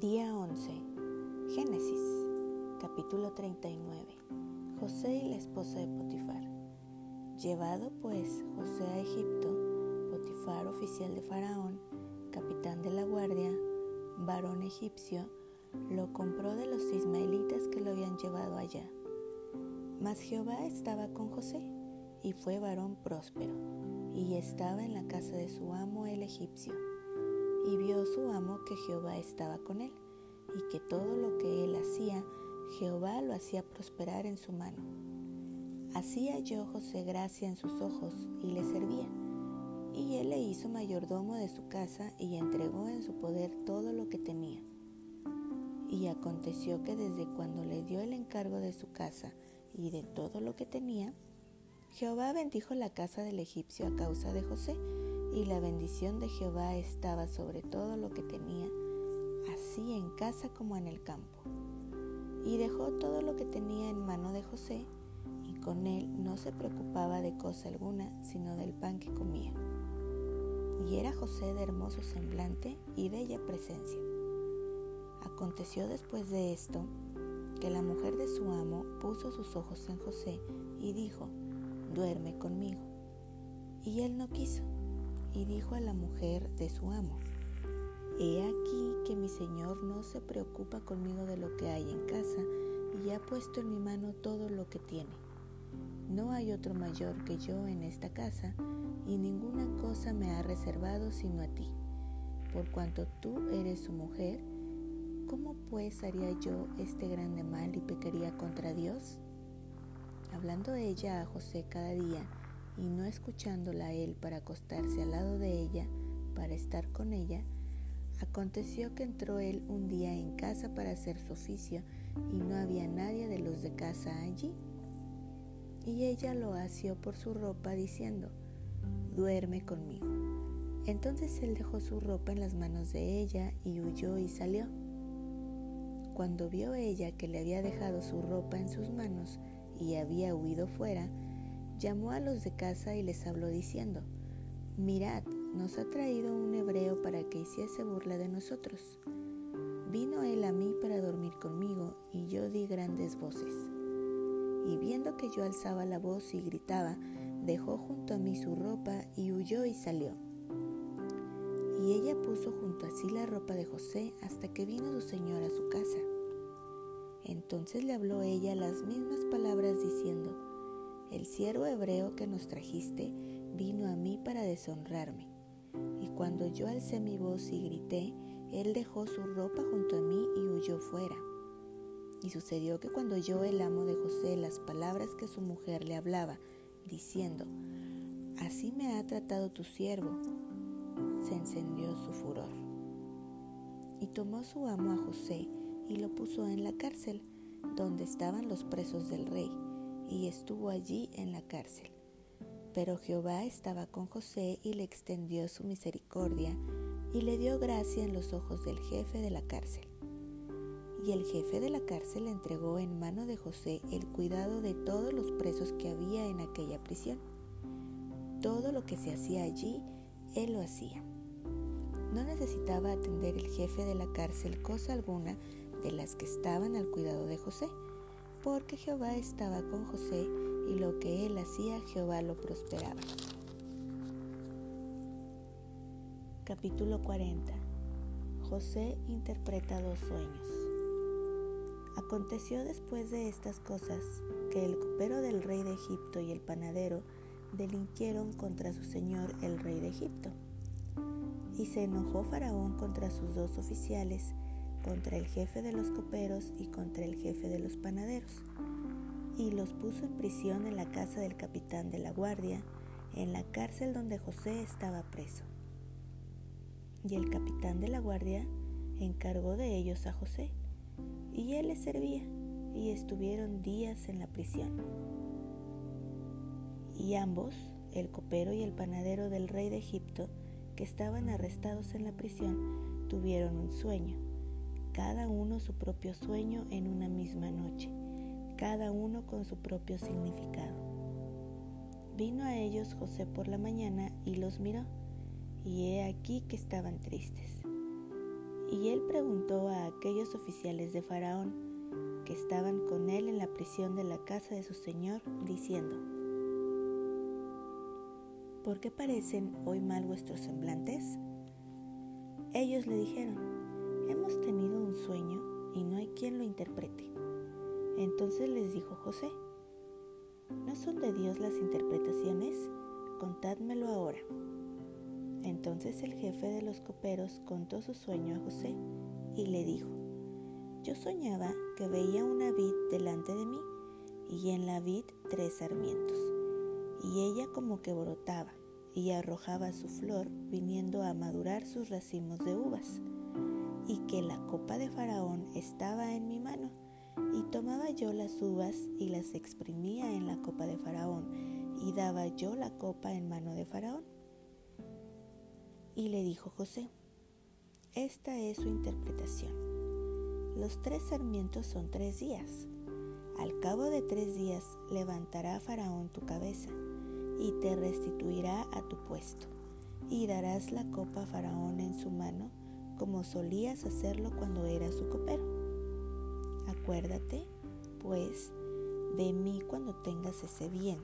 Día 0.00 0.32
11. 0.32 0.70
Génesis. 1.56 2.00
Capítulo 2.80 3.32
39. 3.32 4.06
José 4.78 5.12
y 5.12 5.30
la 5.30 5.36
esposa 5.36 5.80
de 5.80 5.88
Potifar. 5.88 6.40
Llevado 7.42 7.90
pues 8.00 8.44
José 8.54 8.84
a 8.84 9.00
Egipto, 9.00 9.48
Potifar, 10.12 10.68
oficial 10.68 11.16
de 11.16 11.22
Faraón, 11.22 11.80
capitán 12.30 12.80
de 12.82 12.90
la 12.92 13.02
guardia, 13.02 13.50
varón 14.18 14.62
egipcio, 14.62 15.28
lo 15.90 16.12
compró 16.12 16.54
de 16.54 16.66
los 16.66 16.84
ismaelitas 16.92 17.66
que 17.66 17.80
lo 17.80 17.90
habían 17.90 18.16
llevado 18.18 18.56
allá. 18.56 18.88
Mas 20.00 20.20
Jehová 20.20 20.64
estaba 20.64 21.08
con 21.08 21.30
José, 21.30 21.60
y 22.22 22.34
fue 22.34 22.60
varón 22.60 22.94
próspero, 23.02 23.54
y 24.14 24.34
estaba 24.34 24.84
en 24.84 24.94
la 24.94 25.08
casa 25.08 25.34
de 25.34 25.48
su 25.48 25.72
amo 25.72 26.06
el 26.06 26.22
egipcio 26.22 26.72
y 27.68 27.76
vio 27.76 28.06
su 28.06 28.30
amo 28.30 28.64
que 28.64 28.76
Jehová 28.76 29.18
estaba 29.18 29.58
con 29.58 29.82
él, 29.82 29.92
y 30.56 30.72
que 30.72 30.80
todo 30.80 31.16
lo 31.16 31.36
que 31.36 31.64
él 31.64 31.76
hacía, 31.76 32.24
Jehová 32.78 33.20
lo 33.20 33.34
hacía 33.34 33.62
prosperar 33.62 34.24
en 34.24 34.38
su 34.38 34.52
mano. 34.52 34.82
Así 35.94 36.28
halló 36.30 36.64
José 36.66 37.04
gracia 37.04 37.48
en 37.48 37.56
sus 37.56 37.72
ojos 37.80 38.14
y 38.42 38.52
le 38.52 38.64
servía. 38.64 39.06
Y 39.92 40.16
él 40.16 40.30
le 40.30 40.38
hizo 40.38 40.68
mayordomo 40.68 41.34
de 41.34 41.48
su 41.48 41.68
casa 41.68 42.14
y 42.18 42.36
entregó 42.36 42.88
en 42.88 43.02
su 43.02 43.14
poder 43.14 43.50
todo 43.66 43.92
lo 43.92 44.08
que 44.08 44.18
tenía. 44.18 44.62
Y 45.90 46.06
aconteció 46.06 46.84
que 46.84 46.96
desde 46.96 47.26
cuando 47.34 47.64
le 47.64 47.82
dio 47.82 48.00
el 48.00 48.12
encargo 48.12 48.60
de 48.60 48.72
su 48.72 48.92
casa 48.92 49.32
y 49.74 49.90
de 49.90 50.02
todo 50.02 50.40
lo 50.40 50.56
que 50.56 50.66
tenía, 50.66 51.12
Jehová 51.90 52.32
bendijo 52.32 52.74
la 52.74 52.90
casa 52.90 53.22
del 53.22 53.40
egipcio 53.40 53.86
a 53.86 53.96
causa 53.96 54.32
de 54.32 54.42
José, 54.42 54.76
y 55.32 55.44
la 55.44 55.60
bendición 55.60 56.20
de 56.20 56.28
Jehová 56.28 56.76
estaba 56.76 57.26
sobre 57.26 57.62
todo 57.62 57.96
lo 57.96 58.10
que 58.10 58.22
tenía, 58.22 58.68
así 59.52 59.92
en 59.92 60.10
casa 60.10 60.48
como 60.48 60.76
en 60.76 60.86
el 60.86 61.02
campo. 61.02 61.38
Y 62.44 62.56
dejó 62.56 62.92
todo 62.92 63.20
lo 63.22 63.36
que 63.36 63.44
tenía 63.44 63.90
en 63.90 64.04
mano 64.04 64.32
de 64.32 64.42
José, 64.42 64.86
y 65.46 65.54
con 65.60 65.86
él 65.86 66.08
no 66.22 66.36
se 66.36 66.52
preocupaba 66.52 67.20
de 67.20 67.36
cosa 67.36 67.68
alguna, 67.68 68.10
sino 68.22 68.56
del 68.56 68.72
pan 68.72 68.98
que 68.98 69.12
comía. 69.12 69.52
Y 70.88 70.96
era 70.96 71.12
José 71.12 71.52
de 71.52 71.62
hermoso 71.62 72.02
semblante 72.02 72.78
y 72.96 73.08
bella 73.08 73.38
presencia. 73.46 73.98
Aconteció 75.22 75.88
después 75.88 76.30
de 76.30 76.52
esto 76.52 76.84
que 77.60 77.70
la 77.70 77.82
mujer 77.82 78.16
de 78.16 78.28
su 78.28 78.44
amo 78.50 78.84
puso 79.00 79.30
sus 79.32 79.56
ojos 79.56 79.88
en 79.88 79.98
José 79.98 80.40
y 80.80 80.92
dijo, 80.92 81.28
duerme 81.92 82.38
conmigo. 82.38 82.80
Y 83.84 84.00
él 84.00 84.16
no 84.16 84.28
quiso 84.28 84.62
y 85.38 85.44
dijo 85.44 85.76
a 85.76 85.80
la 85.80 85.94
mujer 85.94 86.50
de 86.56 86.68
su 86.68 86.90
amo, 86.90 87.20
He 88.18 88.42
aquí 88.42 88.92
que 89.06 89.14
mi 89.14 89.28
señor 89.28 89.84
no 89.84 90.02
se 90.02 90.20
preocupa 90.20 90.80
conmigo 90.80 91.24
de 91.26 91.36
lo 91.36 91.56
que 91.56 91.70
hay 91.70 91.88
en 91.88 92.06
casa 92.06 92.42
y 93.04 93.10
ha 93.10 93.20
puesto 93.20 93.60
en 93.60 93.70
mi 93.70 93.78
mano 93.78 94.12
todo 94.14 94.48
lo 94.48 94.68
que 94.68 94.80
tiene. 94.80 95.12
No 96.10 96.32
hay 96.32 96.50
otro 96.50 96.74
mayor 96.74 97.22
que 97.24 97.38
yo 97.38 97.68
en 97.68 97.84
esta 97.84 98.08
casa 98.08 98.52
y 99.06 99.16
ninguna 99.16 99.64
cosa 99.80 100.12
me 100.12 100.32
ha 100.32 100.42
reservado 100.42 101.12
sino 101.12 101.42
a 101.42 101.46
ti. 101.46 101.70
Por 102.52 102.68
cuanto 102.72 103.06
tú 103.22 103.48
eres 103.52 103.78
su 103.78 103.92
mujer, 103.92 104.40
¿cómo 105.28 105.54
pues 105.70 106.02
haría 106.02 106.32
yo 106.40 106.66
este 106.78 107.06
grande 107.06 107.44
mal 107.44 107.76
y 107.76 107.80
pecaría 107.80 108.36
contra 108.36 108.74
Dios? 108.74 109.18
Hablando 110.32 110.74
ella 110.74 111.22
a 111.22 111.26
José 111.26 111.64
cada 111.68 111.90
día, 111.90 112.26
y 112.78 112.88
no 112.88 113.04
escuchándola 113.04 113.86
a 113.86 113.92
él 113.92 114.14
para 114.14 114.38
acostarse 114.38 115.02
al 115.02 115.10
lado 115.10 115.38
de 115.38 115.60
ella, 115.60 115.86
para 116.34 116.54
estar 116.54 116.88
con 116.92 117.12
ella, 117.12 117.42
aconteció 118.20 118.94
que 118.94 119.02
entró 119.02 119.40
él 119.40 119.62
un 119.68 119.88
día 119.88 120.14
en 120.14 120.36
casa 120.36 120.74
para 120.74 120.92
hacer 120.92 121.18
su 121.18 121.32
oficio 121.32 121.82
y 122.32 122.36
no 122.36 122.56
había 122.56 122.86
nadie 122.86 123.28
de 123.28 123.38
los 123.38 123.62
de 123.62 123.74
casa 123.74 124.16
allí. 124.22 124.52
Y 125.84 126.04
ella 126.04 126.34
lo 126.34 126.54
asió 126.54 126.94
por 126.96 127.16
su 127.16 127.34
ropa 127.34 127.72
diciendo, 127.72 128.28
duerme 129.16 129.64
conmigo. 129.64 130.06
Entonces 130.86 131.42
él 131.42 131.54
dejó 131.54 131.80
su 131.80 132.00
ropa 132.00 132.32
en 132.32 132.40
las 132.40 132.54
manos 132.54 132.92
de 132.92 133.20
ella 133.20 133.52
y 133.64 133.80
huyó 133.80 134.18
y 134.18 134.28
salió. 134.28 134.66
Cuando 136.14 136.48
vio 136.48 136.74
ella 136.74 137.12
que 137.12 137.28
le 137.28 137.40
había 137.40 137.62
dejado 137.62 138.02
su 138.02 138.22
ropa 138.22 138.58
en 138.58 138.68
sus 138.68 138.90
manos 138.90 139.38
y 139.80 139.96
había 139.96 140.34
huido 140.34 140.66
fuera, 140.66 141.08
llamó 141.78 142.10
a 142.10 142.20
los 142.20 142.42
de 142.44 142.50
casa 142.50 142.96
y 142.96 143.02
les 143.02 143.26
habló 143.26 143.48
diciendo, 143.48 144.02
Mirad, 144.76 145.24
nos 145.54 145.78
ha 145.78 145.88
traído 145.88 146.34
un 146.34 146.54
hebreo 146.54 147.00
para 147.02 147.22
que 147.24 147.40
hiciese 147.40 147.84
burla 147.84 148.18
de 148.18 148.28
nosotros. 148.28 148.98
Vino 149.90 150.22
él 150.22 150.44
a 150.44 150.52
mí 150.52 150.74
para 150.82 151.00
dormir 151.00 151.32
conmigo 151.40 151.96
y 152.12 152.28
yo 152.28 152.50
di 152.50 152.66
grandes 152.66 153.18
voces. 153.18 153.54
Y 154.68 154.76
viendo 154.76 155.16
que 155.16 155.30
yo 155.30 155.44
alzaba 155.44 155.84
la 155.84 155.98
voz 155.98 156.34
y 156.34 156.42
gritaba, 156.42 156.96
dejó 157.44 157.78
junto 157.78 158.14
a 158.14 158.18
mí 158.18 158.36
su 158.36 158.54
ropa 158.54 159.04
y 159.16 159.32
huyó 159.32 159.64
y 159.64 159.74
salió. 159.74 160.12
Y 161.80 161.92
ella 161.92 162.20
puso 162.20 162.52
junto 162.60 162.86
a 162.86 162.90
sí 162.90 163.08
la 163.08 163.24
ropa 163.24 163.54
de 163.54 163.64
José 163.64 164.12
hasta 164.22 164.48
que 164.48 164.66
vino 164.66 164.92
su 164.92 165.00
señor 165.00 165.42
a 165.42 165.48
su 165.48 165.68
casa. 165.68 165.98
Entonces 167.24 167.84
le 167.84 167.94
habló 167.94 168.22
ella 168.22 168.54
las 168.54 168.82
mismas 168.82 169.24
palabras 169.30 169.82
diciendo, 169.82 170.47
el 171.10 171.24
siervo 171.24 171.66
hebreo 171.66 172.14
que 172.14 172.26
nos 172.26 172.48
trajiste 172.48 173.10
vino 173.54 173.88
a 173.88 173.96
mí 173.96 174.18
para 174.22 174.42
deshonrarme. 174.42 175.26
Y 176.00 176.08
cuando 176.08 176.46
yo 176.48 176.68
alcé 176.68 177.00
mi 177.00 177.16
voz 177.16 177.50
y 177.50 177.62
grité, 177.62 178.12
él 178.52 178.74
dejó 178.74 179.06
su 179.06 179.22
ropa 179.22 179.62
junto 179.70 179.96
a 179.96 180.00
mí 180.00 180.26
y 180.36 180.40
huyó 180.40 180.78
fuera. 180.78 181.16
Y 182.22 182.30
sucedió 182.30 182.80
que 182.80 182.90
cuando 182.90 183.16
oyó 183.16 183.42
el 183.44 183.60
amo 183.62 183.84
de 183.84 183.94
José 183.94 184.36
las 184.36 184.58
palabras 184.60 185.14
que 185.14 185.28
su 185.28 185.40
mujer 185.40 185.84
le 185.84 185.96
hablaba, 185.96 186.38
diciendo, 186.86 187.46
Así 188.40 188.72
me 188.72 188.98
ha 188.98 189.06
tratado 189.06 189.50
tu 189.50 189.64
siervo, 189.64 190.10
se 191.22 191.34
encendió 191.34 191.96
su 191.96 192.12
furor. 192.12 192.50
Y 194.00 194.06
tomó 194.08 194.44
su 194.44 194.66
amo 194.66 194.92
a 194.92 194.96
José 194.96 195.48
y 195.88 195.96
lo 195.96 196.14
puso 196.14 196.46
en 196.46 196.64
la 196.64 196.72
cárcel, 196.72 197.22
donde 197.76 198.04
estaban 198.04 198.48
los 198.48 198.64
presos 198.64 199.08
del 199.08 199.26
rey 199.26 199.50
y 200.08 200.26
estuvo 200.26 200.70
allí 200.70 201.10
en 201.14 201.32
la 201.32 201.42
cárcel. 201.42 201.90
Pero 202.74 202.96
Jehová 202.96 203.44
estaba 203.44 203.86
con 203.86 204.06
José 204.06 204.58
y 204.62 204.74
le 204.74 204.84
extendió 204.84 205.48
su 205.48 205.64
misericordia 205.64 206.56
y 207.12 207.22
le 207.22 207.38
dio 207.38 207.58
gracia 207.58 208.04
en 208.04 208.14
los 208.14 208.32
ojos 208.32 208.64
del 208.64 208.78
jefe 208.78 209.18
de 209.20 209.30
la 209.30 209.42
cárcel. 209.42 209.86
Y 211.04 211.12
el 211.12 211.24
jefe 211.24 211.60
de 211.60 211.70
la 211.70 211.80
cárcel 211.80 212.26
entregó 212.26 212.78
en 212.78 212.98
mano 212.98 213.24
de 213.24 213.36
José 213.36 213.80
el 213.90 214.06
cuidado 214.06 214.60
de 214.60 214.74
todos 214.74 215.12
los 215.12 215.30
presos 215.32 215.72
que 215.78 215.88
había 215.88 216.26
en 216.26 216.40
aquella 216.40 216.82
prisión. 216.82 217.18
Todo 218.42 218.72
lo 218.72 218.84
que 218.84 218.96
se 218.96 219.12
hacía 219.12 219.44
allí, 219.44 219.82
él 220.34 220.52
lo 220.52 220.60
hacía. 220.60 221.02
No 222.12 222.24
necesitaba 222.24 222.92
atender 222.92 223.36
el 223.36 223.48
jefe 223.48 223.84
de 223.84 223.94
la 223.94 224.10
cárcel 224.12 224.60
cosa 224.62 224.92
alguna 224.92 225.36
de 225.82 225.92
las 225.92 226.14
que 226.14 226.24
estaban 226.24 226.76
al 226.76 226.90
cuidado 226.90 227.26
de 227.26 227.36
José 227.36 227.68
porque 228.48 228.78
Jehová 228.78 229.14
estaba 229.14 229.60
con 229.60 229.84
José 229.84 230.26
y 230.70 230.78
lo 230.78 230.98
que 231.00 231.26
él 231.26 231.36
hacía 231.36 231.82
Jehová 231.92 232.22
lo 232.22 232.34
prosperaba. 232.40 232.98
Capítulo 236.44 237.02
40 237.02 237.52
José 238.48 238.96
interpreta 239.06 239.82
dos 239.82 239.98
sueños. 239.98 240.48
Aconteció 241.98 242.64
después 242.64 243.10
de 243.10 243.28
estas 243.28 243.60
cosas 243.60 244.00
que 244.50 244.64
el 244.64 244.78
copero 244.78 245.20
del 245.20 245.42
rey 245.42 245.62
de 245.62 245.74
Egipto 245.74 246.18
y 246.20 246.32
el 246.32 246.40
panadero 246.40 247.02
delinquieron 247.52 248.32
contra 248.32 248.72
su 248.72 248.82
señor 248.82 249.30
el 249.42 249.58
rey 249.58 249.78
de 249.78 249.88
Egipto. 249.88 250.30
Y 251.58 251.66
se 251.66 251.84
enojó 251.84 252.24
Faraón 252.24 252.78
contra 252.78 253.10
sus 253.10 253.34
dos 253.34 253.58
oficiales 253.58 254.32
contra 254.88 255.18
el 255.18 255.26
jefe 255.26 255.60
de 255.60 255.72
los 255.72 255.90
coperos 255.90 256.54
y 256.58 256.64
contra 256.68 257.04
el 257.04 257.14
jefe 257.16 257.46
de 257.50 257.58
los 257.58 257.76
panaderos, 257.76 258.40
y 259.36 259.50
los 259.50 259.74
puso 259.74 260.06
en 260.06 260.16
prisión 260.16 260.66
en 260.66 260.76
la 260.76 260.90
casa 260.90 261.20
del 261.20 261.36
capitán 261.36 261.90
de 261.90 261.98
la 261.98 262.10
guardia, 262.10 262.62
en 263.14 263.34
la 263.34 263.42
cárcel 263.42 263.92
donde 263.92 264.18
José 264.18 264.62
estaba 264.62 265.02
preso. 265.02 265.44
Y 267.04 267.16
el 267.16 267.28
capitán 267.28 267.80
de 267.80 267.88
la 267.88 268.00
guardia 268.00 268.46
encargó 268.98 269.58
de 269.58 269.76
ellos 269.76 270.06
a 270.06 270.14
José, 270.14 270.50
y 271.34 271.52
él 271.56 271.68
les 271.68 271.80
servía, 271.80 272.22
y 272.74 272.88
estuvieron 272.88 273.62
días 273.62 274.08
en 274.08 274.18
la 274.18 274.26
prisión. 274.26 274.70
Y 276.98 277.14
ambos, 277.16 277.54
el 277.92 278.10
copero 278.10 278.54
y 278.54 278.62
el 278.62 278.72
panadero 278.72 279.28
del 279.28 279.48
rey 279.48 279.68
de 279.68 279.76
Egipto, 279.76 280.30
que 280.76 280.84
estaban 280.84 281.28
arrestados 281.28 281.94
en 281.94 282.04
la 282.04 282.12
prisión, 282.12 283.06
tuvieron 283.08 283.58
un 283.58 283.70
sueño 283.70 284.27
cada 284.98 285.28
uno 285.28 285.60
su 285.60 285.74
propio 285.74 286.12
sueño 286.12 286.66
en 286.70 286.88
una 286.88 287.08
misma 287.08 287.52
noche, 287.52 287.88
cada 288.56 288.90
uno 288.90 289.24
con 289.26 289.44
su 289.44 289.54
propio 289.54 289.96
significado. 289.96 290.74
Vino 292.16 292.42
a 292.42 292.56
ellos 292.56 292.96
José 292.98 293.24
por 293.24 293.46
la 293.46 293.58
mañana 293.58 294.10
y 294.24 294.34
los 294.34 294.58
miró, 294.58 294.82
y 295.64 295.84
he 295.84 296.02
aquí 296.02 296.40
que 296.48 296.56
estaban 296.56 297.00
tristes. 297.00 297.60
Y 298.72 298.88
él 298.88 299.02
preguntó 299.06 299.68
a 299.68 299.86
aquellos 299.86 300.34
oficiales 300.34 300.92
de 300.92 301.00
Faraón 301.00 301.54
que 302.24 302.32
estaban 302.32 302.80
con 302.88 303.08
él 303.08 303.28
en 303.28 303.38
la 303.38 303.46
prisión 303.46 303.94
de 303.94 304.02
la 304.02 304.18
casa 304.24 304.56
de 304.56 304.64
su 304.64 304.74
señor, 304.74 305.22
diciendo, 305.44 305.96
¿por 308.64 308.80
qué 308.80 308.90
parecen 308.90 309.54
hoy 309.64 309.78
mal 309.78 310.06
vuestros 310.06 310.40
semblantes? 310.40 311.04
Ellos 312.52 312.88
le 312.88 312.96
dijeron, 312.96 313.47
hemos 314.28 314.40
tenido 314.42 314.78
un 314.78 314.94
sueño 314.94 315.72
y 315.74 315.82
no 315.84 315.96
hay 315.96 316.08
quien 316.08 316.36
lo 316.36 316.44
interprete. 316.44 317.10
Entonces 317.96 318.50
les 318.50 318.74
dijo 318.74 318.94
José, 318.96 319.30
¿no 320.50 320.76
son 320.76 321.00
de 321.00 321.14
Dios 321.14 321.38
las 321.38 321.54
interpretaciones? 321.54 322.54
Contádmelo 323.20 323.88
ahora. 323.88 324.18
Entonces 325.44 326.02
el 326.02 326.12
jefe 326.12 326.46
de 326.46 326.60
los 326.60 326.82
coperos 326.82 327.40
contó 327.46 327.80
su 327.80 327.94
sueño 327.94 328.36
a 328.36 328.44
José 328.44 328.74
y 329.34 329.46
le 329.46 329.64
dijo, 329.64 329.88
yo 330.82 330.94
soñaba 330.94 331.54
que 331.78 331.88
veía 331.88 332.22
una 332.22 332.50
vid 332.50 332.74
delante 332.90 333.34
de 333.34 333.46
mí 333.46 333.60
y 334.28 334.50
en 334.50 334.66
la 334.66 334.80
vid 334.80 335.04
tres 335.30 335.54
sarmientos, 335.54 336.18
y 337.02 337.20
ella 337.20 337.46
como 337.54 337.80
que 337.80 337.94
brotaba 337.94 338.52
y 338.94 339.12
arrojaba 339.12 339.72
su 339.72 339.88
flor 339.88 340.28
viniendo 340.50 341.02
a 341.02 341.14
madurar 341.14 341.64
sus 341.64 341.88
racimos 341.88 342.40
de 342.40 342.54
uvas, 342.54 343.00
y 343.88 343.96
que 344.06 344.20
la 344.20 344.36
copa 344.46 344.76
de 344.76 344.90
Faraón 344.90 345.48
estaba 345.54 346.12
en 346.14 346.28
mi 346.28 346.38
mano, 346.38 346.70
y 347.34 347.42
tomaba 347.50 347.90
yo 347.90 348.12
las 348.12 348.40
uvas 348.42 348.76
y 348.98 349.06
las 349.06 349.34
exprimía 349.34 350.14
en 350.14 350.26
la 350.26 350.36
copa 350.42 350.66
de 350.66 350.76
Faraón, 350.76 351.74
y 351.80 351.92
daba 351.92 352.26
yo 352.26 352.54
la 352.54 352.70
copa 352.76 353.14
en 353.14 353.30
mano 353.30 353.54
de 353.54 353.64
Faraón. 353.64 354.04
Y 355.94 356.10
le 356.10 356.22
dijo 356.22 356.50
José, 356.50 356.90
esta 357.94 358.38
es 358.38 358.58
su 358.58 358.68
interpretación. 358.68 359.52
Los 360.60 360.82
tres 360.82 361.02
sarmientos 361.08 361.66
son 361.66 361.90
tres 361.90 362.20
días. 362.20 362.68
Al 363.38 363.58
cabo 363.60 363.84
de 363.84 364.02
tres 364.02 364.36
días 364.36 364.64
levantará 364.90 365.60
Faraón 365.60 366.10
tu 366.10 366.20
cabeza 366.26 366.70
y 367.40 367.52
te 367.62 367.74
restituirá 367.74 368.66
a 368.72 368.86
tu 368.86 369.02
puesto, 369.06 369.46
y 370.10 370.26
darás 370.26 370.72
la 370.72 370.84
copa 370.90 371.22
a 371.22 371.26
Faraón 371.26 371.80
en 371.80 371.94
su 371.94 372.10
mano 372.10 372.57
como 372.98 373.24
solías 373.24 373.84
hacerlo 373.84 374.30
cuando 374.36 374.66
eras 374.66 374.94
su 374.94 375.08
copero. 375.08 375.42
Acuérdate, 376.66 377.44
pues, 378.02 378.52
de 379.16 379.32
mí 379.32 379.62
cuando 379.66 379.94
tengas 379.96 380.42
ese 380.42 380.68
bien, 380.68 380.98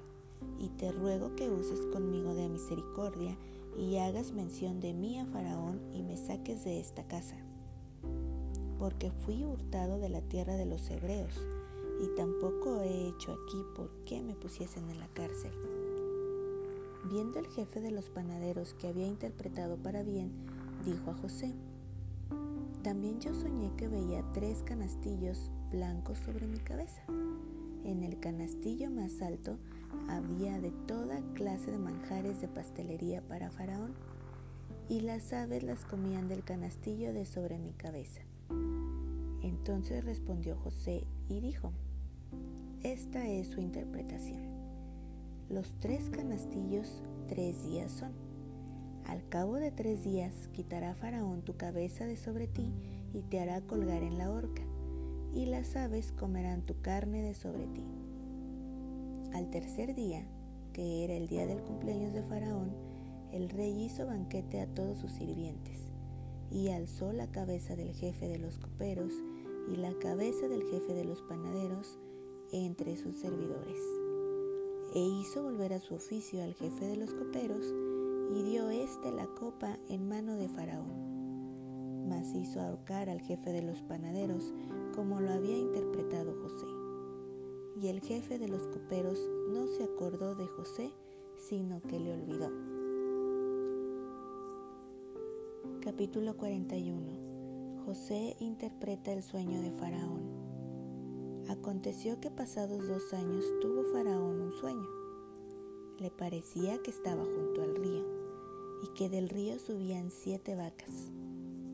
y 0.59 0.69
te 0.71 0.93
ruego 0.93 1.35
que 1.37 1.49
uses 1.49 1.81
conmigo 1.87 2.35
de 2.35 2.49
misericordia 2.49 3.37
y 3.79 3.97
hagas 3.97 4.33
mención 4.33 4.81
de 4.81 4.93
mí 4.93 5.19
a 5.19 5.27
Faraón 5.27 5.81
y 5.95 6.03
me 6.03 6.17
saques 6.17 6.65
de 6.65 6.81
esta 6.81 7.05
casa. 7.05 7.37
Porque 8.79 9.11
fui 9.11 9.45
hurtado 9.45 9.99
de 9.99 10.09
la 10.09 10.21
tierra 10.21 10.55
de 10.55 10.67
los 10.67 10.91
hebreos, 10.91 11.35
y 12.03 12.09
tampoco 12.17 12.81
he 12.81 13.09
hecho 13.09 13.33
aquí 13.33 13.63
por 13.75 13.89
qué 14.05 14.21
me 14.21 14.35
pusiesen 14.35 14.91
en 14.91 14.99
la 14.99 15.09
cárcel. 15.09 15.53
Viendo 17.11 17.39
el 17.39 17.47
jefe 17.47 17.81
de 17.81 17.91
los 17.91 18.09
panaderos 18.11 18.75
que 18.75 18.89
había 18.89 19.07
interpretado 19.07 19.77
para 19.77 20.03
bien, 20.03 20.33
dijo 20.85 21.11
a 21.11 21.15
José, 21.15 21.55
también 22.85 23.19
yo 23.19 23.35
soñé 23.35 23.73
que 23.77 23.89
veía 23.89 24.23
tres 24.35 24.63
canastillos 24.63 25.51
blancos 25.71 26.19
sobre 26.19 26.47
mi 26.47 26.59
cabeza. 26.59 27.03
En 27.83 28.03
el 28.03 28.21
canastillo 28.21 28.91
más 28.91 29.23
alto 29.23 29.59
había 30.07 30.61
de 30.61 30.71
toda 30.87 31.23
clase 31.33 31.71
de 31.71 31.79
manjares 31.79 32.43
de 32.43 32.49
pastelería 32.49 33.23
para 33.23 33.51
Faraón, 33.51 33.95
y 34.87 35.01
las 35.01 35.33
aves 35.33 35.63
las 35.63 35.87
comían 35.87 36.29
del 36.29 36.45
canastillo 36.45 37.15
de 37.15 37.25
sobre 37.25 37.59
mi 37.59 37.73
cabeza. 37.73 38.21
Entonces 39.41 40.05
respondió 40.05 40.55
José 40.57 41.07
y 41.31 41.41
dijo, 41.41 41.73
esta 42.83 43.27
es 43.27 43.49
su 43.49 43.63
interpretación. 43.63 44.43
Los 45.49 45.73
tres 45.81 46.11
canastillos 46.11 47.03
tres 47.29 47.65
días 47.65 47.93
son. 47.93 48.24
Al 49.07 49.29
cabo 49.29 49.57
de 49.57 49.71
tres 49.71 50.03
días 50.03 50.49
quitará 50.53 50.95
Faraón 50.95 51.43
tu 51.43 51.57
cabeza 51.57 52.07
de 52.07 52.17
sobre 52.17 52.47
ti 52.47 52.73
y 53.13 53.23
te 53.23 53.39
hará 53.39 53.61
colgar 53.61 54.03
en 54.03 54.19
la 54.19 54.31
horca, 54.31 54.63
y 55.35 55.47
las 55.47 55.77
aves 55.77 56.13
comerán 56.13 56.65
tu 56.65 56.81
carne 56.81 57.23
de 57.23 57.35
sobre 57.35 57.67
ti. 57.67 57.85
Al 59.35 59.51
tercer 59.51 59.95
día, 59.95 60.27
que 60.73 61.05
era 61.05 61.15
el 61.15 61.29
día 61.29 61.47
del 61.47 61.61
cumpleaños 61.63 62.13
de 62.13 62.23
Faraón, 62.23 62.73
el 63.33 63.51
rey 63.51 63.85
hizo 63.85 64.07
banquete 64.07 64.61
a 64.61 64.67
todos 64.67 64.99
sus 64.99 65.13
sirvientes, 65.13 65.81
y 66.51 66.69
alzó 66.69 67.13
la 67.13 67.27
cabeza 67.31 67.77
del 67.77 67.93
jefe 67.93 68.29
de 68.29 68.39
los 68.39 68.59
coperos 68.59 69.13
y 69.73 69.77
la 69.77 69.93
cabeza 69.99 70.49
del 70.49 70.63
jefe 70.65 70.95
de 70.95 71.05
los 71.05 71.21
panaderos 71.23 71.99
entre 72.53 72.97
sus 72.97 73.17
servidores. 73.17 73.81
E 74.95 75.01
hizo 75.01 75.43
volver 75.43 75.73
a 75.73 75.81
su 75.81 75.95
oficio 75.95 76.43
al 76.43 76.55
jefe 76.55 76.87
de 76.87 76.97
los 76.97 77.13
coperos, 77.13 77.75
y 78.33 78.43
dio 78.43 78.71
éste 78.71 79.11
la 79.13 79.27
copa 79.27 79.79
en 79.89 80.09
mano 80.09 80.37
de 80.37 80.49
Faraón. 80.49 82.09
Mas 82.09 82.35
hizo 82.35 82.61
ahorcar 82.61 83.09
al 83.09 83.21
jefe 83.21 83.51
de 83.51 83.63
los 83.63 83.83
panaderos 83.83 84.53
como 84.95 85.21
lo 85.21 85.33
había 85.33 85.59
interpretado 85.59 86.35
José 86.43 86.67
y 87.81 87.89
el 87.89 88.01
jefe 88.01 88.39
de 88.39 88.49
los 88.49 88.67
coperos 88.69 89.19
no 89.49 89.67
se 89.67 89.85
acordó 89.85 90.35
de 90.35 90.47
José, 90.47 90.93
sino 91.37 91.83
que 91.83 91.99
le 91.99 92.13
olvidó. 92.13 92.51
Capítulo 95.81 96.37
41 96.37 97.85
José 97.85 98.37
interpreta 98.39 99.13
el 99.13 99.23
sueño 99.23 99.61
de 99.61 99.71
Faraón. 99.73 100.23
Aconteció 101.49 102.21
que 102.21 102.31
pasados 102.31 102.87
dos 102.89 103.13
años 103.13 103.45
tuvo 103.61 103.85
Faraón 103.93 104.41
un 104.41 104.53
sueño. 104.53 104.89
Le 105.99 106.11
parecía 106.11 106.79
que 106.83 106.91
estaba 106.91 107.23
junto 107.25 107.63
al 107.63 107.77
río 107.77 108.04
y 108.85 108.89
que 108.89 109.09
del 109.09 109.31
río 109.31 109.59
subían 109.59 110.11
siete 110.11 110.55
vacas, 110.55 111.11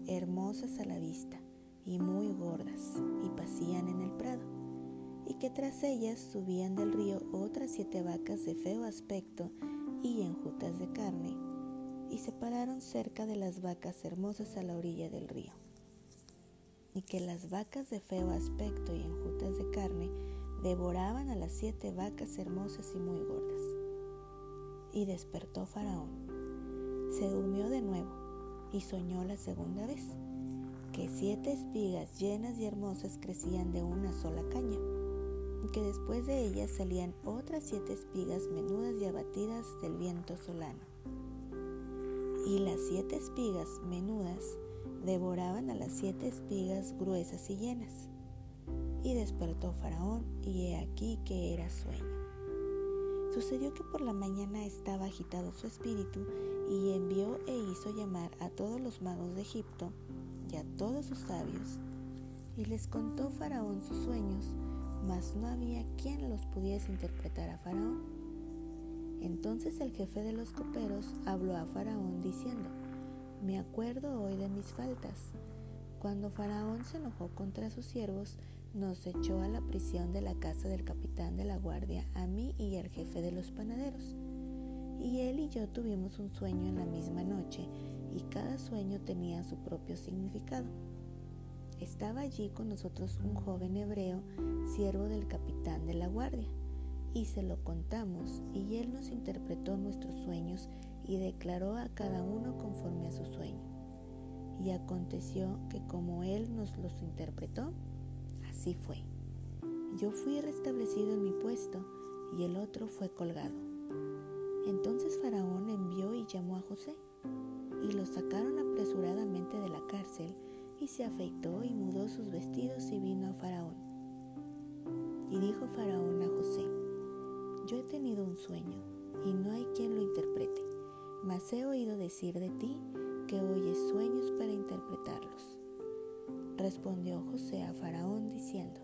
hermosas 0.07 0.79
a 0.79 0.85
la 0.85 1.01
vista 1.01 1.41
y 1.85 1.99
muy 1.99 2.33
gordas, 2.33 3.03
y 3.25 3.29
pasían 3.31 3.89
en 3.89 4.03
el 4.03 4.13
prado 4.13 4.61
y 5.27 5.35
que 5.35 5.51
tras 5.51 5.83
ellas 5.83 6.19
subían 6.19 6.77
del 6.77 6.93
río 6.93 7.21
otras 7.33 7.71
siete 7.71 8.03
vacas 8.03 8.45
de 8.45 8.55
feo 8.55 8.85
aspecto 8.85 9.51
y 10.03 10.23
enjutas 10.23 10.79
de 10.79 10.93
carne, 10.93 11.37
y 12.11 12.19
se 12.19 12.33
pararon 12.33 12.81
cerca 12.81 13.27
de 13.27 13.37
las 13.37 13.61
vacas 13.61 14.05
hermosas 14.05 14.57
a 14.57 14.63
la 14.63 14.77
orilla 14.77 15.09
del 15.09 15.29
río. 15.29 15.53
Y 16.95 17.03
que 17.03 17.21
las 17.21 17.51
vacas 17.51 17.91
de 17.91 18.01
feo 18.01 18.31
aspecto 18.31 18.95
y 18.95 19.03
enjutas 19.03 19.57
de 19.57 19.71
carne 19.71 20.11
devoraban 20.63 21.29
a 21.29 21.37
las 21.37 21.53
siete 21.53 21.93
vacas 21.93 22.37
hermosas 22.39 22.91
y 22.95 22.99
muy 22.99 23.21
gordas. 23.21 23.63
Y 24.93 25.07
despertó 25.07 25.67
Faraón. 25.67 26.20
Se 27.21 27.31
durmió 27.31 27.69
de 27.69 27.83
nuevo 27.83 28.11
y 28.73 28.81
soñó 28.81 29.23
la 29.23 29.37
segunda 29.37 29.87
vez, 29.87 30.03
que 30.93 31.09
siete 31.09 31.53
espigas 31.53 32.19
llenas 32.19 32.59
y 32.59 32.65
hermosas 32.65 33.19
crecían 33.21 33.71
de 33.73 33.85
una 33.85 34.13
sola 34.13 34.43
caña 34.49 34.79
que 35.71 35.83
después 35.83 36.27
de 36.27 36.47
ellas 36.47 36.71
salían 36.71 37.15
otras 37.25 37.63
siete 37.65 37.93
espigas 37.93 38.49
menudas 38.49 38.95
y 39.01 39.05
abatidas 39.05 39.67
del 39.83 39.97
viento 39.97 40.37
solano. 40.37 40.81
Y 42.47 42.59
las 42.59 42.81
siete 42.89 43.17
espigas 43.17 43.69
menudas 43.89 44.59
devoraban 45.05 45.71
a 45.71 45.75
las 45.75 45.93
siete 45.93 46.29
espigas 46.29 46.95
gruesas 46.99 47.49
y 47.51 47.57
llenas. 47.57 48.09
Y 49.03 49.15
despertó 49.15 49.73
Faraón, 49.73 50.25
y 50.43 50.67
he 50.67 50.79
aquí 50.79 51.19
que 51.25 51.55
era 51.55 51.71
sueño. 51.71 52.21
Sucedió 53.33 53.73
que 53.73 53.85
por 53.85 54.01
la 54.01 54.13
mañana 54.13 54.65
estaba 54.67 55.07
agitado 55.07 55.55
su 55.55 55.67
espíritu, 55.69 56.27
y 56.71 56.93
envió 56.93 57.41
e 57.49 57.59
hizo 57.59 57.91
llamar 57.91 58.31
a 58.39 58.49
todos 58.49 58.81
los 58.81 59.03
magos 59.03 59.35
de 59.35 59.43
Egipto 59.43 59.91
y 60.53 60.57
a 60.57 60.63
todos 60.79 61.07
sus 61.07 61.19
sabios, 61.19 61.81
y 62.57 62.65
les 62.65 62.87
contó 62.87 63.29
Faraón 63.31 63.81
sus 63.83 63.99
sueños, 64.05 64.55
mas 65.09 65.35
no 65.35 65.49
había 65.49 65.85
quien 66.01 66.31
los 66.31 66.47
pudiese 66.47 66.93
interpretar 66.93 67.51
a 67.51 67.59
Faraón. 67.59 68.03
Entonces 69.21 69.81
el 69.81 69.91
jefe 69.91 70.23
de 70.23 70.33
los 70.33 70.53
coperos 70.53 71.07
habló 71.27 71.57
a 71.57 71.67
Faraón 71.67 72.23
diciendo, 72.23 72.69
me 73.45 73.59
acuerdo 73.59 74.23
hoy 74.23 74.37
de 74.37 74.49
mis 74.49 74.67
faltas. 74.67 75.33
Cuando 75.99 76.31
Faraón 76.31 76.85
se 76.85 76.99
enojó 76.99 77.29
contra 77.35 77.71
sus 77.71 77.85
siervos, 77.85 78.37
nos 78.75 79.07
echó 79.07 79.41
a 79.41 79.49
la 79.49 79.61
prisión 79.61 80.13
de 80.13 80.21
la 80.21 80.35
casa 80.35 80.69
del 80.69 80.85
capitán 80.85 81.37
de 81.37 81.45
la 81.45 81.59
guardia, 81.59 82.07
a 82.15 82.27
mí 82.27 82.55
y 82.59 82.77
al 82.77 82.89
jefe 82.89 83.21
de 83.21 83.33
los 83.33 83.51
panaderos. 83.51 84.15
Y 85.03 85.21
él 85.21 85.41
y 85.41 85.49
yo 85.49 85.67
tuvimos 85.69 86.19
un 86.19 86.31
sueño 86.31 86.69
en 86.69 86.77
la 86.77 86.85
misma 86.85 87.23
noche, 87.23 87.67
y 88.15 88.21
cada 88.31 88.59
sueño 88.59 89.01
tenía 89.01 89.43
su 89.43 89.57
propio 89.57 89.97
significado. 89.97 90.67
Estaba 91.81 92.21
allí 92.21 92.51
con 92.51 92.69
nosotros 92.69 93.19
un 93.25 93.35
joven 93.35 93.77
hebreo, 93.77 94.21
siervo 94.77 95.05
del 95.05 95.27
capitán 95.27 95.87
de 95.87 95.95
la 95.95 96.09
guardia, 96.09 96.49
y 97.15 97.25
se 97.25 97.43
lo 97.43 97.65
contamos, 97.65 98.43
y 98.53 98.77
él 98.77 98.93
nos 98.93 99.09
interpretó 99.09 99.77
nuestros 99.77 100.15
sueños 100.17 100.69
y 101.05 101.17
declaró 101.17 101.77
a 101.77 101.89
cada 101.89 102.23
uno 102.23 102.59
conforme 102.59 103.07
a 103.07 103.13
su 103.13 103.25
sueño. 103.25 103.63
Y 104.63 104.71
aconteció 104.71 105.59
que 105.71 105.81
como 105.87 106.23
él 106.23 106.55
nos 106.55 106.77
los 106.77 107.01
interpretó, 107.01 107.73
así 108.51 108.75
fue. 108.75 108.99
Yo 109.97 110.13
fui 110.13 110.41
restablecido 110.41 111.15
en 111.15 111.25
mi 111.25 111.33
puesto 111.33 111.85
y 112.39 112.45
el 112.45 112.57
otro 112.57 112.87
fue 112.87 113.09
colgado. 113.09 113.70
Entonces 114.71 115.19
Faraón 115.21 115.69
envió 115.69 116.15
y 116.15 116.25
llamó 116.27 116.57
a 116.57 116.61
José 116.61 116.95
y 117.83 117.91
lo 117.91 118.07
sacaron 118.07 118.57
apresuradamente 118.57 119.59
de 119.59 119.69
la 119.69 119.85
cárcel 119.89 120.33
y 120.79 120.87
se 120.87 121.05
afeitó 121.05 121.65
y 121.65 121.75
mudó 121.75 122.07
sus 122.07 122.31
vestidos 122.31 122.89
y 122.93 123.01
vino 123.01 123.31
a 123.31 123.35
Faraón. 123.35 123.75
Y 125.29 125.41
dijo 125.41 125.67
Faraón 125.67 126.23
a 126.23 126.29
José, 126.29 126.65
yo 127.67 127.79
he 127.79 127.83
tenido 127.83 128.23
un 128.23 128.37
sueño 128.37 128.81
y 129.25 129.33
no 129.33 129.51
hay 129.51 129.65
quien 129.75 129.97
lo 129.97 130.03
interprete, 130.03 130.63
mas 131.25 131.53
he 131.53 131.67
oído 131.67 131.97
decir 131.97 132.39
de 132.39 132.51
ti 132.51 132.79
que 133.27 133.41
oyes 133.41 133.77
sueños 133.91 134.31
para 134.39 134.53
interpretarlos. 134.53 135.59
Respondió 136.57 137.25
José 137.33 137.65
a 137.65 137.75
Faraón 137.75 138.29
diciendo, 138.29 138.81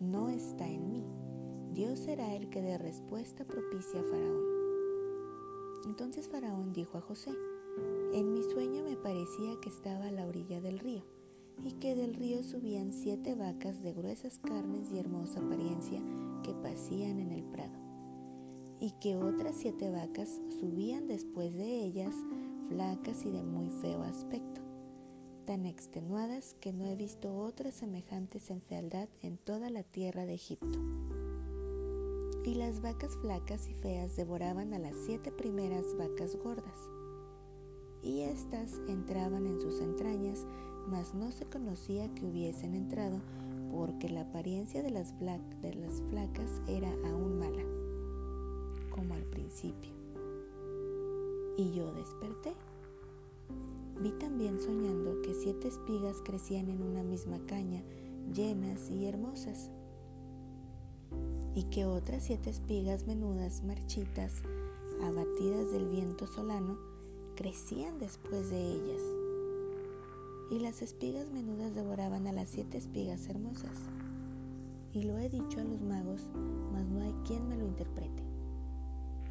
no 0.00 0.28
está 0.28 0.68
en 0.68 0.90
mí, 0.90 1.02
Dios 1.72 1.98
será 1.98 2.34
el 2.34 2.50
que 2.50 2.60
dé 2.60 2.76
respuesta 2.76 3.46
propicia 3.46 4.00
a 4.00 4.04
Faraón. 4.04 4.55
Entonces 5.86 6.28
Faraón 6.28 6.72
dijo 6.72 6.98
a 6.98 7.00
José, 7.00 7.32
en 8.12 8.32
mi 8.32 8.42
sueño 8.42 8.82
me 8.82 8.96
parecía 8.96 9.58
que 9.60 9.68
estaba 9.68 10.06
a 10.06 10.12
la 10.12 10.26
orilla 10.26 10.60
del 10.60 10.78
río 10.78 11.04
y 11.64 11.72
que 11.72 11.94
del 11.94 12.14
río 12.14 12.42
subían 12.42 12.92
siete 12.92 13.34
vacas 13.34 13.82
de 13.82 13.92
gruesas 13.92 14.38
carnes 14.38 14.90
y 14.90 14.98
hermosa 14.98 15.40
apariencia 15.40 16.02
que 16.42 16.52
pasían 16.54 17.18
en 17.18 17.32
el 17.32 17.44
prado, 17.44 17.78
y 18.80 18.92
que 19.00 19.16
otras 19.16 19.56
siete 19.56 19.90
vacas 19.90 20.40
subían 20.60 21.06
después 21.06 21.54
de 21.54 21.84
ellas 21.84 22.14
flacas 22.68 23.24
y 23.24 23.30
de 23.30 23.42
muy 23.42 23.70
feo 23.70 24.02
aspecto, 24.02 24.60
tan 25.46 25.66
extenuadas 25.66 26.56
que 26.60 26.72
no 26.72 26.84
he 26.84 26.96
visto 26.96 27.34
otras 27.36 27.74
semejantes 27.74 28.50
en 28.50 28.60
fealdad 28.60 29.08
en 29.22 29.38
toda 29.38 29.70
la 29.70 29.82
tierra 29.82 30.26
de 30.26 30.34
Egipto. 30.34 30.78
Y 32.46 32.54
las 32.54 32.80
vacas 32.80 33.14
flacas 33.16 33.68
y 33.68 33.74
feas 33.74 34.16
devoraban 34.16 34.72
a 34.72 34.78
las 34.78 34.94
siete 35.04 35.30
primeras 35.30 35.94
vacas 35.98 36.34
gordas 36.36 36.88
y 38.06 38.22
éstas 38.22 38.80
entraban 38.86 39.46
en 39.46 39.60
sus 39.60 39.80
entrañas, 39.80 40.46
mas 40.88 41.12
no 41.14 41.32
se 41.32 41.44
conocía 41.46 42.12
que 42.14 42.24
hubiesen 42.24 42.74
entrado, 42.74 43.20
porque 43.72 44.08
la 44.08 44.22
apariencia 44.22 44.82
de 44.82 44.90
las, 44.90 45.12
de 45.18 45.74
las 45.74 46.02
flacas 46.08 46.62
era 46.68 46.88
aún 47.10 47.38
mala, 47.38 47.64
como 48.90 49.14
al 49.14 49.24
principio. 49.24 49.90
Y 51.56 51.72
yo 51.72 51.92
desperté. 51.94 52.54
Vi 54.00 54.12
también 54.12 54.60
soñando 54.60 55.20
que 55.22 55.34
siete 55.34 55.68
espigas 55.68 56.18
crecían 56.22 56.70
en 56.70 56.82
una 56.82 57.02
misma 57.02 57.44
caña, 57.46 57.82
llenas 58.32 58.88
y 58.90 59.06
hermosas, 59.06 59.70
y 61.56 61.64
que 61.64 61.86
otras 61.86 62.22
siete 62.22 62.50
espigas 62.50 63.06
menudas, 63.06 63.64
marchitas, 63.64 64.42
abatidas 65.02 65.72
del 65.72 65.88
viento 65.88 66.26
solano, 66.26 66.76
crecían 67.34 67.98
después 67.98 68.50
de 68.50 68.60
ellas. 68.60 69.02
Y 70.50 70.58
las 70.58 70.82
espigas 70.82 71.30
menudas 71.30 71.74
devoraban 71.74 72.26
a 72.26 72.32
las 72.32 72.50
siete 72.50 72.76
espigas 72.76 73.26
hermosas. 73.28 73.74
Y 74.92 75.04
lo 75.04 75.18
he 75.18 75.30
dicho 75.30 75.58
a 75.58 75.64
los 75.64 75.80
magos, 75.80 76.28
mas 76.74 76.84
no 76.84 77.00
hay 77.00 77.14
quien 77.26 77.48
me 77.48 77.56
lo 77.56 77.64
interprete. 77.64 78.22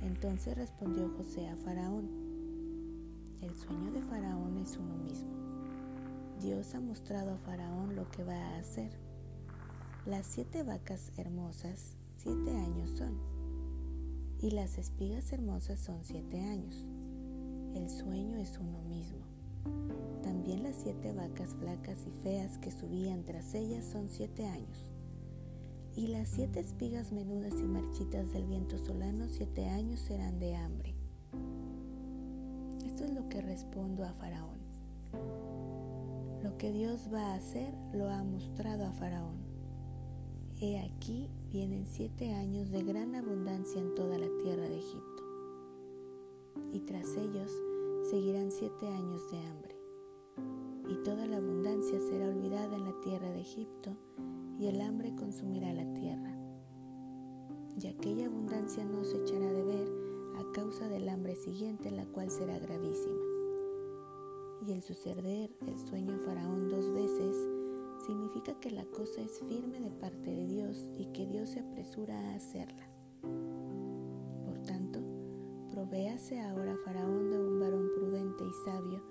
Entonces 0.01 0.57
respondió 0.57 1.11
José 1.17 1.47
a 1.47 1.55
Faraón, 1.57 2.09
el 3.43 3.55
sueño 3.55 3.91
de 3.91 4.01
Faraón 4.01 4.57
es 4.57 4.75
uno 4.77 4.95
mismo. 4.97 5.29
Dios 6.41 6.73
ha 6.73 6.79
mostrado 6.79 7.35
a 7.35 7.37
Faraón 7.37 7.95
lo 7.95 8.09
que 8.09 8.23
va 8.23 8.33
a 8.33 8.57
hacer. 8.57 8.97
Las 10.07 10.25
siete 10.25 10.63
vacas 10.63 11.11
hermosas, 11.17 11.95
siete 12.25 12.57
años 12.57 12.89
son, 12.89 13.17
y 14.41 14.49
las 14.49 14.77
espigas 14.77 15.31
hermosas 15.31 15.79
son 15.79 16.03
siete 16.03 16.41
años 16.41 16.85
el 17.75 17.89
sueño 17.89 18.37
es 18.37 18.57
uno 18.57 18.81
mismo. 18.83 19.19
También 20.23 20.63
las 20.63 20.77
siete 20.77 21.11
vacas 21.11 21.55
flacas 21.59 21.97
y 22.07 22.11
feas 22.23 22.57
que 22.57 22.71
subían 22.71 23.25
tras 23.25 23.53
ellas 23.53 23.83
son 23.85 24.07
siete 24.07 24.47
años. 24.47 24.93
Y 25.93 26.07
las 26.07 26.29
siete 26.29 26.61
espigas 26.61 27.11
menudas 27.11 27.53
y 27.59 27.63
marchitas 27.67 28.31
del 28.31 28.45
viento 28.45 28.77
solano 28.77 29.27
siete 29.27 29.67
años 29.67 29.99
serán 29.99 30.39
de 30.39 30.55
hambre. 30.55 30.95
Esto 32.85 33.03
es 33.03 33.13
lo 33.13 33.27
que 33.27 33.41
respondo 33.41 34.05
a 34.05 34.13
Faraón. 34.13 34.59
Lo 36.43 36.57
que 36.57 36.71
Dios 36.71 37.09
va 37.13 37.33
a 37.33 37.35
hacer 37.35 37.73
lo 37.91 38.09
ha 38.09 38.23
mostrado 38.23 38.85
a 38.85 38.93
Faraón. 38.93 39.54
He 40.61 40.79
aquí 40.79 41.29
vienen 41.51 41.85
siete 41.85 42.33
años 42.33 42.71
de 42.71 42.81
gran 42.83 43.13
abundancia 43.15 43.81
en 43.81 43.93
toda 43.93 44.17
la 44.17 44.29
tierra 44.41 44.69
de 44.69 44.77
Egipto 44.77 45.15
y 46.71 46.79
tras 46.79 47.15
ellos 47.17 47.51
seguirán 48.09 48.51
siete 48.51 48.87
años 48.87 49.29
de 49.31 49.37
hambre. 49.39 49.75
Y 50.89 50.95
toda 51.03 51.25
la 51.25 51.37
abundancia 51.37 51.99
será 51.99 52.29
olvidada 52.29 52.75
en 52.75 52.85
la 52.85 53.01
tierra 53.01 53.29
de 53.31 53.41
Egipto, 53.41 53.95
y 54.59 54.67
el 54.67 54.79
hambre 54.81 55.13
consumirá 55.15 55.73
la 55.73 55.93
tierra. 55.93 56.37
Y 57.81 57.87
aquella 57.87 58.27
abundancia 58.27 58.85
no 58.85 59.03
se 59.03 59.17
echará 59.21 59.51
de 59.51 59.63
ver 59.63 59.87
a 60.37 60.51
causa 60.53 60.87
del 60.87 61.09
hambre 61.09 61.35
siguiente, 61.35 61.91
la 61.91 62.05
cual 62.05 62.29
será 62.29 62.59
gravísima. 62.59 63.23
Y 64.67 64.71
el 64.71 64.81
suceder 64.81 65.55
el 65.67 65.77
sueño 65.77 66.17
Faraón 66.25 66.69
dos 66.69 66.93
veces 66.93 67.35
significa 68.05 68.59
que 68.59 68.71
la 68.71 68.85
cosa 68.85 69.21
es 69.21 69.39
firme 69.47 69.79
de 69.79 69.91
parte 69.91 70.31
de 70.31 70.47
Dios 70.47 70.89
y 70.97 71.05
que 71.07 71.25
Dios 71.25 71.49
se 71.49 71.59
apresura 71.59 72.19
a 72.19 72.35
hacerla. 72.35 72.85
Véase 75.89 76.41
ahora 76.41 76.75
Faraón 76.83 77.29
de 77.29 77.39
un 77.39 77.59
varón 77.59 77.89
prudente 77.95 78.43
y 78.43 78.51
sabio 78.65 79.01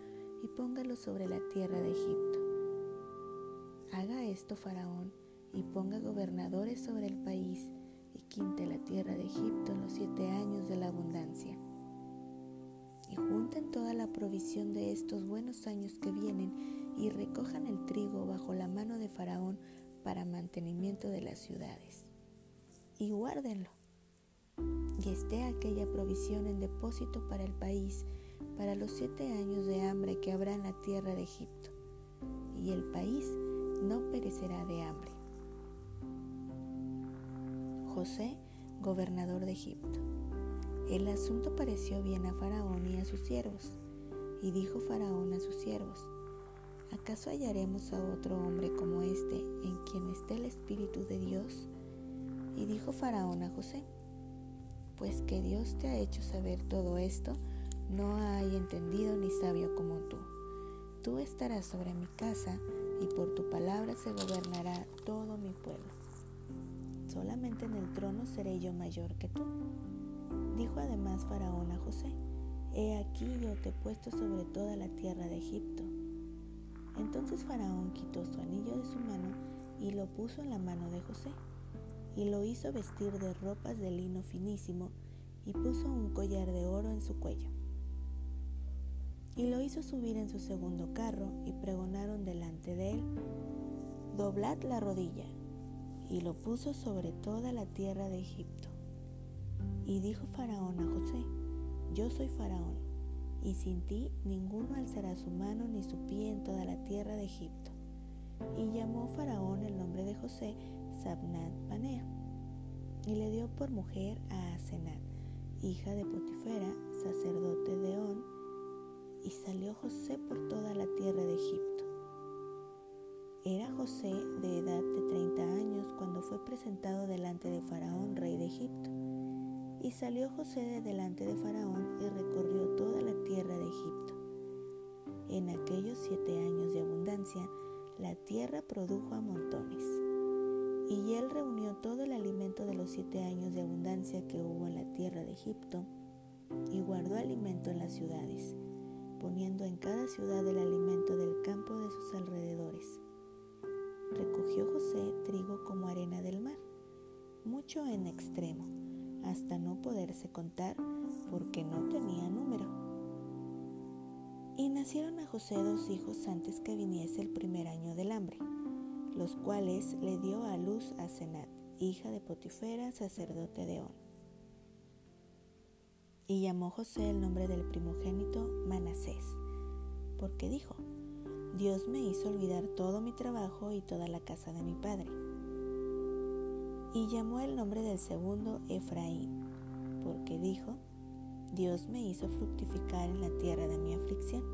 y 0.43 0.49
póngalo 0.49 0.97
sobre 0.97 1.27
la 1.29 1.39
tierra 1.53 1.81
de 1.81 1.93
Egipto. 1.93 2.39
Haga 3.93 4.25
esto 4.25 4.57
Faraón 4.57 5.13
y 5.53 5.63
ponga 5.63 6.01
gobernadores 6.01 6.81
sobre 6.81 7.07
el 7.07 7.17
país 7.17 7.71
y 8.13 8.19
quinte 8.29 8.67
la 8.67 8.79
tierra 8.79 9.17
de 9.17 9.25
Egipto 9.25 9.73
en 9.73 9.81
los 9.83 9.93
siete 9.93 10.29
años 10.29 10.69
de 10.69 10.77
la 10.77 10.89
abundancia. 10.89 11.57
Y 13.09 13.17
junten 13.17 13.71
toda 13.71 13.95
la 13.95 14.09
provisión 14.09 14.75
de 14.75 14.91
estos 14.91 15.25
buenos 15.27 15.67
años 15.67 15.99
que 16.01 16.11
vienen 16.11 16.53
y 16.97 17.11
recojan 17.11 17.67
el 17.67 17.85
trigo 17.87 18.27
bajo 18.27 18.55
la 18.55 18.69
mano 18.69 18.99
de 18.99 19.09
Faraón 19.09 19.59
para 20.03 20.25
mantenimiento 20.25 21.09
de 21.09 21.23
las 21.23 21.39
ciudades. 21.39 22.09
Y 22.99 23.11
guárdenlo 23.11 23.71
y 25.05 25.09
esté 25.09 25.45
aquella 25.45 25.91
provisión 25.91 26.47
en 26.47 26.61
depósito 26.61 27.27
para 27.29 27.45
el 27.45 27.53
país 27.53 28.05
para 28.57 28.75
los 28.75 28.93
siete 28.93 29.33
años 29.33 29.67
de 29.67 29.83
hambre 29.83 30.21
que 30.21 30.33
habrá 30.33 30.55
en 30.55 30.63
la 30.63 30.73
tierra 30.83 31.15
de 31.15 31.23
Egipto, 31.23 31.71
y 32.57 32.71
el 32.71 32.85
país 32.85 33.27
no 33.83 34.11
perecerá 34.11 34.65
de 34.67 34.83
hambre. 34.83 35.11
José, 37.95 38.37
gobernador 38.81 39.45
de 39.45 39.53
Egipto. 39.53 40.01
El 40.89 41.09
asunto 41.09 41.57
pareció 41.57 42.03
bien 42.03 42.27
a 42.27 42.35
Faraón 42.35 42.87
y 42.87 42.99
a 42.99 43.05
sus 43.05 43.21
siervos, 43.21 43.77
y 44.43 44.53
dijo 44.53 44.79
Faraón 44.81 45.33
a 45.33 45.41
sus 45.41 45.57
siervos, 45.57 46.07
¿acaso 46.95 47.31
hallaremos 47.31 47.93
a 47.93 48.03
otro 48.03 48.37
hombre 48.37 48.73
como 48.75 49.03
este 49.03 49.37
en 49.37 49.77
quien 49.91 50.09
esté 50.11 50.37
el 50.37 50.45
Espíritu 50.45 51.05
de 51.05 51.19
Dios? 51.19 51.69
Y 52.57 52.67
dijo 52.67 52.93
Faraón 52.93 53.43
a 53.43 53.51
José, 53.51 53.83
pues 54.97 55.23
que 55.23 55.43
Dios 55.43 55.77
te 55.79 55.89
ha 55.89 55.99
hecho 55.99 56.23
saber 56.23 56.63
todo 56.63 56.97
esto, 56.97 57.33
no 57.91 58.17
hay 58.17 58.57
entendido 58.57 59.17
ni 59.17 59.31
sabio 59.31 59.75
como 59.75 59.97
tú. 60.09 60.17
Tú 61.03 61.19
estarás 61.19 61.67
sobre 61.67 61.93
mi 61.93 62.07
casa 62.17 62.59
y 63.03 63.07
por 63.15 63.35
tu 63.35 63.51
palabra 63.51 63.95
se 63.97 64.13
gobernará 64.13 64.87
todo 65.05 65.37
mi 65.37 65.53
pueblo. 65.53 65.93
Solamente 67.09 67.67
en 67.67 67.75
el 67.75 67.93
trono 67.93 68.25
seré 68.25 68.61
yo 68.61 68.73
mayor 68.73 69.15
que 69.17 69.29
tú. 69.29 69.43
Dijo 70.57 70.79
además 70.79 71.27
Faraón 71.27 71.73
a 71.73 71.79
José, 71.79 72.13
He 72.73 72.97
aquí 72.99 73.27
yo 73.41 73.55
te 73.61 73.69
he 73.69 73.73
puesto 73.73 74.11
sobre 74.11 74.45
toda 74.45 74.77
la 74.77 74.89
tierra 74.89 75.27
de 75.27 75.39
Egipto. 75.39 75.94
Entonces 76.99 77.45
Faraón 77.45 77.93
quitó 77.93 78.25
su 78.25 78.41
anillo 78.41 78.77
de 78.77 78.85
su 78.85 78.99
mano 78.99 79.29
y 79.81 79.91
lo 79.91 80.07
puso 80.07 80.43
en 80.43 80.51
la 80.51 80.59
mano 80.59 80.91
de 80.91 81.01
José 81.01 81.31
y 82.17 82.25
lo 82.25 82.45
hizo 82.45 82.73
vestir 82.73 83.19
de 83.19 83.35
ropas 83.35 83.79
de 83.79 83.91
lino 83.91 84.23
finísimo 84.23 84.91
y 85.47 85.53
puso 85.53 85.89
un 85.89 86.11
collar 86.11 86.51
de 86.51 86.67
oro 86.67 86.91
en 86.91 87.03
su 87.03 87.15
cuello. 87.19 87.49
Y 89.37 89.51
lo 89.51 89.61
hizo 89.61 89.83
subir 89.83 90.17
en 90.17 90.29
su 90.29 90.39
segundo 90.39 90.95
carro 90.95 91.27
y 91.45 91.53
pregonaron 91.53 92.25
delante 92.25 92.77
de 92.77 92.93
él, 92.93 93.03
doblad 94.17 94.63
la 94.63 94.79
rodilla, 94.79 95.25
y 96.09 96.21
lo 96.21 96.35
puso 96.35 96.73
sobre 96.73 97.13
toda 97.13 97.53
la 97.53 97.67
tierra 97.67 98.09
de 98.09 98.21
Egipto. 98.21 98.69
Y 99.87 99.99
dijo 99.99 100.25
Faraón 100.27 100.79
a 100.79 100.87
José, 100.87 101.25
yo 101.95 102.11
soy 102.11 102.29
Faraón, 102.29 102.77
y 103.45 103.55
sin 103.55 103.83
ti 103.83 104.11
ninguno 104.25 104.75
alzará 104.75 105.15
su 105.15 105.31
mano 105.31 105.69
ni 105.69 105.83
su 105.83 105.97
pie 106.07 106.31
en 106.31 106.43
toda 106.43 106.65
la 106.65 106.83
tierra 106.85 107.15
de 107.15 107.25
Egipto. 107.25 107.71
Y 108.57 108.73
llamó 108.73 109.07
Faraón 109.09 109.63
el 109.63 109.77
nombre 109.77 110.03
de 110.03 110.15
José 110.15 110.55
Sabnat 111.03 111.53
Panea, 111.69 112.05
y 113.07 113.15
le 113.15 113.31
dio 113.31 113.49
por 113.49 113.71
mujer 113.71 114.19
a 114.31 114.55
Asenat, 114.55 114.99
hija 115.63 115.93
de 115.93 116.05
Potifera, 116.07 116.73
sacerdote 117.03 117.77
de 117.77 117.99
On, 117.99 118.25
y 119.23 119.31
salió 119.31 119.75
José 119.75 120.19
por 120.19 120.49
toda 120.49 120.75
la 120.75 120.87
tierra 120.97 121.23
de 121.23 121.35
Egipto. 121.35 121.85
Era 123.45 123.71
José 123.75 124.13
de 124.41 124.59
edad 124.59 124.83
de 124.83 125.09
30 125.11 125.43
años 125.43 125.95
cuando 125.99 126.23
fue 126.23 126.43
presentado 126.47 127.07
delante 127.07 127.49
de 127.49 127.61
Faraón, 127.61 128.17
rey 128.17 128.39
de 128.39 128.47
Egipto. 128.47 128.91
Y 129.85 129.91
salió 129.91 130.31
José 130.31 130.61
de 130.63 130.81
delante 130.81 131.27
de 131.27 131.37
Faraón 131.37 131.99
y 132.01 132.09
recorrió 132.09 132.69
toda 132.75 133.03
la 133.03 133.13
tierra 133.25 133.55
de 133.59 133.67
Egipto. 133.67 134.15
En 135.29 135.51
aquellos 135.51 135.99
siete 135.99 136.39
años 136.39 136.73
de 136.73 136.81
abundancia, 136.81 137.47
la 137.99 138.15
tierra 138.15 138.63
produjo 138.63 139.15
a 139.15 139.21
montones. 139.21 139.85
Y 140.89 141.13
él 141.13 141.29
reunió 141.29 141.77
todo 141.83 142.05
el 142.05 142.13
alimento 142.13 142.65
de 142.65 142.73
los 142.73 142.93
siete 142.93 143.23
años 143.25 143.53
de 143.53 143.61
abundancia 143.61 144.27
que 144.27 144.39
hubo 144.39 144.67
en 144.67 144.77
la 144.77 144.95
tierra 144.95 145.23
de 145.23 145.33
Egipto, 145.33 145.85
y 146.73 146.81
guardó 146.81 147.17
alimento 147.17 147.69
en 147.69 147.79
las 147.79 147.93
ciudades, 147.93 148.57
poniendo 149.21 149.65
en 149.67 149.77
cada 149.77 150.09
ciudad 150.09 150.47
el 150.49 150.61
alimento 150.61 151.15
del 151.15 151.43
campo 151.43 151.75
de 151.75 151.91
sus 151.91 152.15
alrededores. 152.15 153.01
Recogió 154.13 154.65
José 154.73 155.13
trigo 155.27 155.63
como 155.65 155.89
arena 155.89 156.23
del 156.23 156.41
mar, 156.41 156.57
mucho 157.45 157.85
en 157.85 158.07
extremo 158.07 158.84
hasta 159.25 159.59
no 159.59 159.81
poderse 159.83 160.31
contar 160.31 160.77
porque 161.31 161.65
no 161.65 161.89
tenía 161.89 162.29
número. 162.29 162.65
Y 164.57 164.69
nacieron 164.69 165.19
a 165.19 165.27
José 165.27 165.57
dos 165.57 165.91
hijos 165.91 166.29
antes 166.29 166.61
que 166.61 166.77
viniese 166.77 167.23
el 167.23 167.31
primer 167.31 167.67
año 167.67 167.95
del 167.95 168.13
hambre, 168.13 168.39
los 169.17 169.35
cuales 169.37 169.95
le 170.01 170.19
dio 170.19 170.45
a 170.45 170.57
luz 170.57 170.95
a 170.99 171.09
Senat, 171.09 171.49
hija 171.81 172.11
de 172.11 172.21
Potifera, 172.21 172.93
sacerdote 172.93 173.67
de 173.67 173.81
On. 173.81 173.93
Y 176.27 176.41
llamó 176.43 176.71
José 176.71 177.11
el 177.11 177.21
nombre 177.21 177.49
del 177.49 177.65
primogénito 177.65 178.49
Manasés, 178.67 179.25
porque 180.19 180.49
dijo, 180.49 180.77
Dios 181.59 181.89
me 181.89 182.01
hizo 182.01 182.29
olvidar 182.29 182.65
todo 182.77 183.01
mi 183.01 183.13
trabajo 183.13 183.73
y 183.73 183.81
toda 183.81 184.09
la 184.09 184.21
casa 184.21 184.53
de 184.53 184.63
mi 184.63 184.75
padre 184.75 185.24
y 186.95 187.09
llamó 187.09 187.41
el 187.41 187.57
nombre 187.57 187.83
del 187.83 187.99
segundo 187.99 188.61
Efraín, 188.69 189.43
porque 190.05 190.39
dijo, 190.39 190.77
Dios 191.53 191.89
me 191.89 192.01
hizo 192.01 192.29
fructificar 192.29 193.09
en 193.09 193.21
la 193.21 193.31
tierra 193.39 193.67
de 193.67 193.79
mi 193.79 193.95
aflicción. 193.95 194.45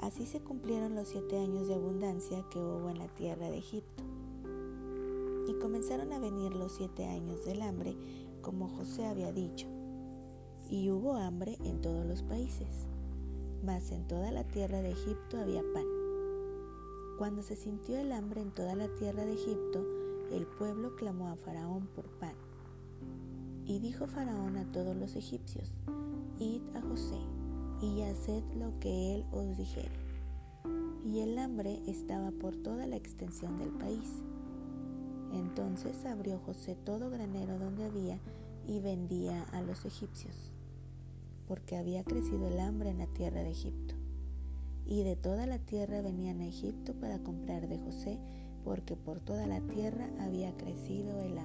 Así 0.00 0.26
se 0.26 0.40
cumplieron 0.40 0.94
los 0.94 1.08
siete 1.08 1.38
años 1.38 1.66
de 1.66 1.74
abundancia 1.74 2.44
que 2.50 2.58
hubo 2.58 2.90
en 2.90 2.98
la 2.98 3.08
tierra 3.08 3.48
de 3.48 3.56
Egipto. 3.56 4.04
Y 5.48 5.54
comenzaron 5.54 6.12
a 6.12 6.18
venir 6.18 6.54
los 6.54 6.72
siete 6.72 7.06
años 7.06 7.42
del 7.46 7.62
hambre, 7.62 7.96
como 8.42 8.68
José 8.68 9.06
había 9.06 9.32
dicho. 9.32 9.66
Y 10.68 10.90
hubo 10.90 11.14
hambre 11.14 11.56
en 11.64 11.80
todos 11.80 12.04
los 12.04 12.22
países, 12.22 12.86
mas 13.64 13.92
en 13.92 14.06
toda 14.06 14.30
la 14.30 14.44
tierra 14.44 14.82
de 14.82 14.90
Egipto 14.90 15.40
había 15.40 15.62
pan. 15.72 15.86
Cuando 17.16 17.42
se 17.42 17.56
sintió 17.56 17.96
el 17.96 18.12
hambre 18.12 18.42
en 18.42 18.50
toda 18.50 18.76
la 18.76 18.88
tierra 18.94 19.24
de 19.24 19.32
Egipto, 19.32 19.97
el 20.30 20.46
pueblo 20.46 20.94
clamó 20.96 21.28
a 21.28 21.36
Faraón 21.36 21.86
por 21.94 22.06
pan. 22.18 22.34
Y 23.64 23.78
dijo 23.80 24.06
Faraón 24.06 24.56
a 24.56 24.70
todos 24.72 24.96
los 24.96 25.16
egipcios, 25.16 25.78
Id 26.38 26.62
a 26.74 26.80
José, 26.82 27.18
y 27.80 28.02
haced 28.02 28.42
lo 28.56 28.78
que 28.80 29.14
él 29.14 29.24
os 29.30 29.56
dijere. 29.56 29.96
Y 31.04 31.20
el 31.20 31.38
hambre 31.38 31.80
estaba 31.86 32.30
por 32.30 32.56
toda 32.56 32.86
la 32.86 32.96
extensión 32.96 33.56
del 33.56 33.70
país. 33.70 34.22
Entonces 35.32 36.04
abrió 36.06 36.38
José 36.38 36.76
todo 36.84 37.10
granero 37.10 37.58
donde 37.58 37.84
había 37.84 38.18
y 38.66 38.80
vendía 38.80 39.44
a 39.52 39.62
los 39.62 39.84
egipcios, 39.84 40.54
porque 41.46 41.76
había 41.76 42.04
crecido 42.04 42.48
el 42.48 42.60
hambre 42.60 42.90
en 42.90 42.98
la 42.98 43.06
tierra 43.06 43.42
de 43.42 43.50
Egipto. 43.50 43.94
Y 44.86 45.02
de 45.02 45.16
toda 45.16 45.46
la 45.46 45.58
tierra 45.58 46.00
venían 46.00 46.40
a 46.40 46.46
Egipto 46.46 46.94
para 46.94 47.18
comprar 47.18 47.68
de 47.68 47.78
José 47.78 48.18
porque 48.68 48.96
por 48.96 49.18
toda 49.20 49.46
la 49.46 49.60
tierra 49.60 50.10
había 50.20 50.52
crecido 50.52 51.22
el 51.22 51.38